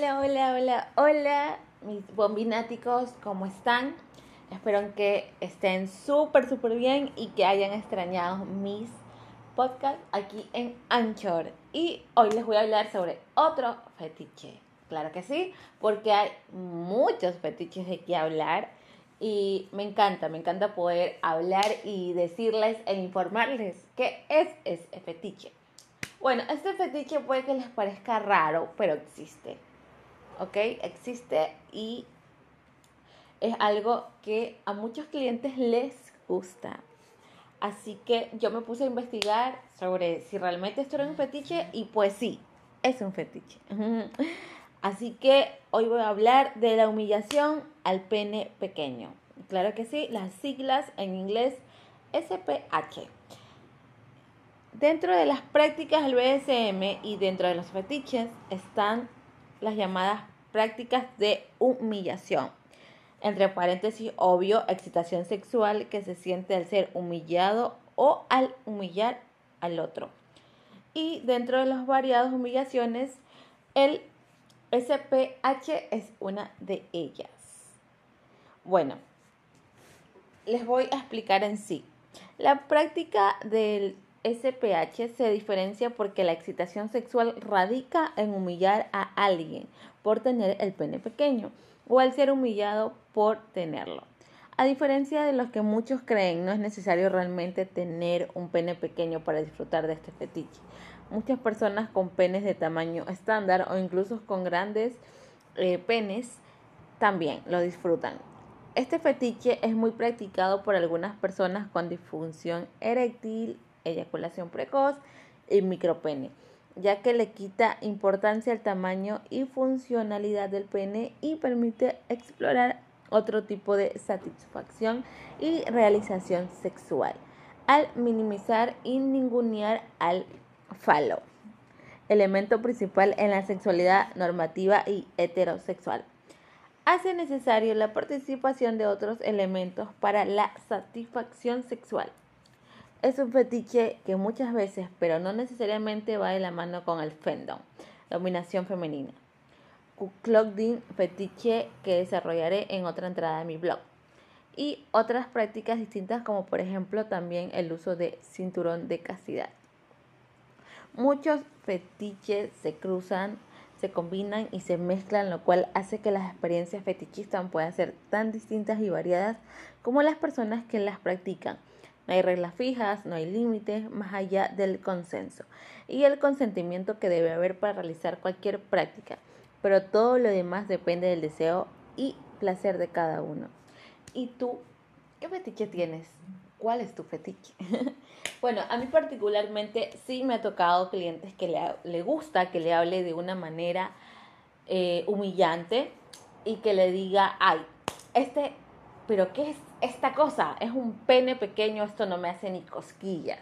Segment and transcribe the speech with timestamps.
[0.00, 3.94] Hola, hola, hola, hola, mis bombináticos, ¿cómo están?
[4.50, 8.88] Espero que estén súper, súper bien y que hayan extrañado mis
[9.54, 11.52] podcasts aquí en Anchor.
[11.74, 14.58] Y hoy les voy a hablar sobre otro fetiche.
[14.88, 15.52] Claro que sí,
[15.82, 18.70] porque hay muchos fetiches de qué hablar
[19.20, 25.52] y me encanta, me encanta poder hablar y decirles e informarles qué es ese fetiche.
[26.20, 29.58] Bueno, este fetiche puede que les parezca raro, pero existe.
[30.40, 30.56] ¿Ok?
[30.56, 32.06] Existe y
[33.40, 35.94] es algo que a muchos clientes les
[36.26, 36.80] gusta.
[37.60, 41.84] Así que yo me puse a investigar sobre si realmente esto era un fetiche y
[41.84, 42.40] pues sí,
[42.82, 43.58] es un fetiche.
[44.82, 49.12] Así que hoy voy a hablar de la humillación al pene pequeño.
[49.48, 51.54] Claro que sí, las siglas en inglés
[52.12, 53.08] SPH.
[54.72, 59.10] Dentro de las prácticas del BSM y dentro de los fetiches están
[59.60, 60.22] las llamadas
[60.52, 62.50] prácticas de humillación.
[63.20, 69.20] Entre paréntesis, obvio, excitación sexual que se siente al ser humillado o al humillar
[69.60, 70.08] al otro.
[70.94, 73.12] Y dentro de las variadas humillaciones,
[73.74, 74.00] el
[74.72, 77.30] SPH es una de ellas.
[78.64, 78.96] Bueno,
[80.46, 81.84] les voy a explicar en sí.
[82.38, 89.66] La práctica del SPH se diferencia porque la excitación sexual radica en humillar a alguien
[90.02, 91.52] por tener el pene pequeño
[91.88, 94.04] o al ser humillado por tenerlo.
[94.58, 99.24] A diferencia de lo que muchos creen, no es necesario realmente tener un pene pequeño
[99.24, 100.60] para disfrutar de este fetiche.
[101.10, 104.94] Muchas personas con penes de tamaño estándar o incluso con grandes
[105.56, 106.36] eh, penes
[106.98, 108.18] también lo disfrutan.
[108.74, 114.96] Este fetiche es muy practicado por algunas personas con disfunción eréctil eyaculación precoz
[115.48, 116.30] y micropene,
[116.76, 123.44] ya que le quita importancia al tamaño y funcionalidad del pene y permite explorar otro
[123.44, 125.04] tipo de satisfacción
[125.40, 127.14] y realización sexual,
[127.66, 130.24] al minimizar y ningunear al
[130.78, 131.20] falo,
[132.08, 136.04] elemento principal en la sexualidad normativa y heterosexual.
[136.84, 142.10] Hace necesario la participación de otros elementos para la satisfacción sexual
[143.02, 147.12] es un fetiche que muchas veces, pero no necesariamente va de la mano con el
[147.12, 147.58] fandom,
[148.10, 149.12] dominación femenina.
[150.22, 153.78] Clothing fetiche que desarrollaré en otra entrada de mi blog.
[154.56, 159.50] Y otras prácticas distintas como por ejemplo también el uso de cinturón de castidad.
[160.94, 163.38] Muchos fetiches se cruzan,
[163.80, 168.32] se combinan y se mezclan, lo cual hace que las experiencias fetichistas puedan ser tan
[168.32, 169.38] distintas y variadas
[169.82, 171.58] como las personas que las practican
[172.06, 175.44] no hay reglas fijas, no hay límites más allá del consenso
[175.88, 179.18] y el consentimiento que debe haber para realizar cualquier práctica,
[179.62, 181.66] pero todo lo demás depende del deseo
[181.96, 183.48] y placer de cada uno.
[184.14, 184.60] ¿Y tú
[185.20, 186.08] qué fetiche tienes?
[186.58, 187.54] ¿Cuál es tu fetiche?
[188.40, 192.72] bueno, a mí particularmente sí me ha tocado clientes que le, le gusta que le
[192.72, 193.90] hable de una manera
[194.66, 195.90] eh, humillante
[196.44, 197.58] y que le diga, ay,
[198.14, 198.52] este
[199.10, 200.54] pero ¿qué es esta cosa?
[200.60, 203.40] Es un pene pequeño, esto no me hace ni cosquillas.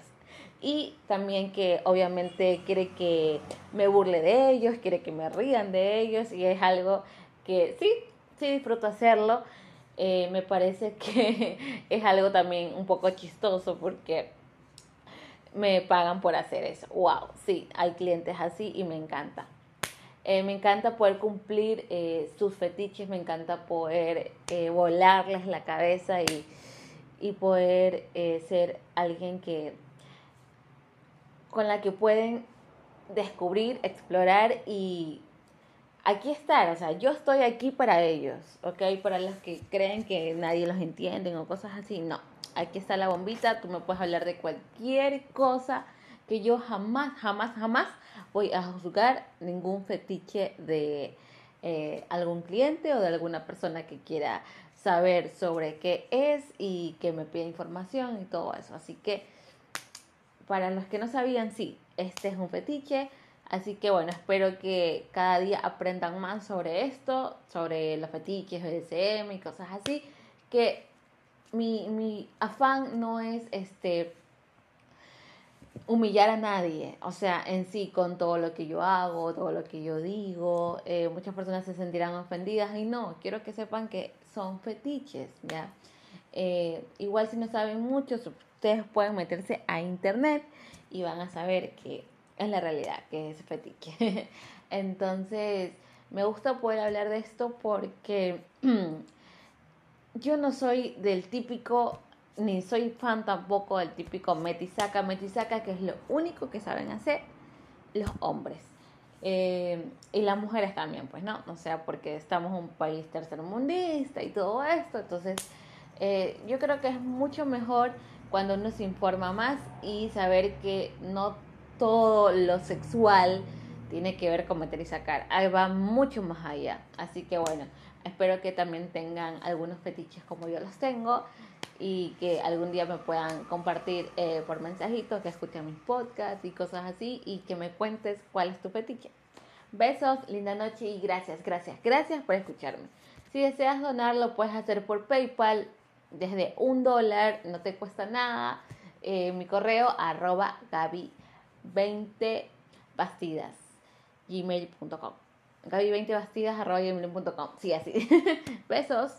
[0.62, 3.38] Y también que obviamente quiere que
[3.74, 7.02] me burle de ellos, quiere que me rían de ellos y es algo
[7.44, 7.92] que sí,
[8.38, 9.42] sí disfruto hacerlo.
[9.98, 14.30] Eh, me parece que es algo también un poco chistoso porque
[15.52, 16.86] me pagan por hacer eso.
[16.94, 17.28] ¡Wow!
[17.44, 19.46] Sí, hay clientes así y me encanta.
[20.30, 26.20] Eh, me encanta poder cumplir eh, sus fetiches, me encanta poder eh, volarles la cabeza
[26.20, 26.44] y,
[27.18, 28.04] y poder
[28.46, 29.72] ser alguien que
[31.48, 32.44] con la que pueden
[33.14, 35.22] descubrir, explorar y
[36.04, 39.00] aquí estar, o sea, yo estoy aquí para ellos, ¿ok?
[39.02, 42.20] Para los que creen que nadie los entiende o cosas así, no,
[42.54, 45.86] aquí está la bombita, tú me puedes hablar de cualquier cosa
[46.28, 47.88] que yo jamás, jamás, jamás
[48.32, 51.16] voy a juzgar ningún fetiche de
[51.62, 54.42] eh, algún cliente o de alguna persona que quiera
[54.74, 58.74] saber sobre qué es y que me pida información y todo eso.
[58.74, 59.24] Así que
[60.46, 63.10] para los que no sabían, sí, este es un fetiche.
[63.50, 69.32] Así que bueno, espero que cada día aprendan más sobre esto, sobre los fetiches, BDSM
[69.32, 70.02] y cosas así.
[70.50, 70.86] Que
[71.52, 74.14] mi, mi afán no es este
[75.86, 79.64] humillar a nadie, o sea, en sí, con todo lo que yo hago, todo lo
[79.64, 84.14] que yo digo, eh, muchas personas se sentirán ofendidas y no, quiero que sepan que
[84.34, 85.72] son fetiches, ¿ya?
[86.32, 90.44] Eh, igual si no saben mucho, ustedes pueden meterse a internet
[90.90, 92.04] y van a saber que
[92.36, 94.28] es la realidad, que es fetiche.
[94.70, 95.72] Entonces,
[96.10, 98.40] me gusta poder hablar de esto porque
[100.14, 101.98] yo no soy del típico,
[102.38, 107.20] ni soy fan tampoco del típico metisaca, metisaca, que es lo único que saben hacer
[107.94, 108.58] los hombres.
[109.20, 111.40] Eh, y las mujeres también, pues, ¿no?
[111.48, 115.36] O sea, porque estamos en un país tercermundista y todo esto, entonces
[115.98, 117.90] eh, yo creo que es mucho mejor
[118.30, 121.34] cuando uno se informa más y saber que no
[121.78, 123.42] todo lo sexual
[123.90, 126.82] tiene que ver con meter y sacar, va mucho más allá.
[126.96, 127.64] Así que bueno,
[128.04, 131.24] espero que también tengan algunos fetiches como yo los tengo
[131.78, 136.50] y que algún día me puedan compartir eh, por mensajitos, que escuchen mis podcasts y
[136.50, 139.10] cosas así y que me cuentes cuál es tu fetiche.
[139.70, 142.86] Besos, linda noche y gracias, gracias, gracias por escucharme.
[143.32, 145.68] Si deseas donarlo, puedes hacer por PayPal
[146.10, 148.62] desde un dólar, no te cuesta nada.
[149.02, 152.46] Eh, mi correo arroba gaby20
[152.96, 153.56] bastidas
[154.26, 155.27] gmail.com
[155.68, 158.08] gaby20bastidas arroba gmail.com sí así.
[158.68, 159.12] Besos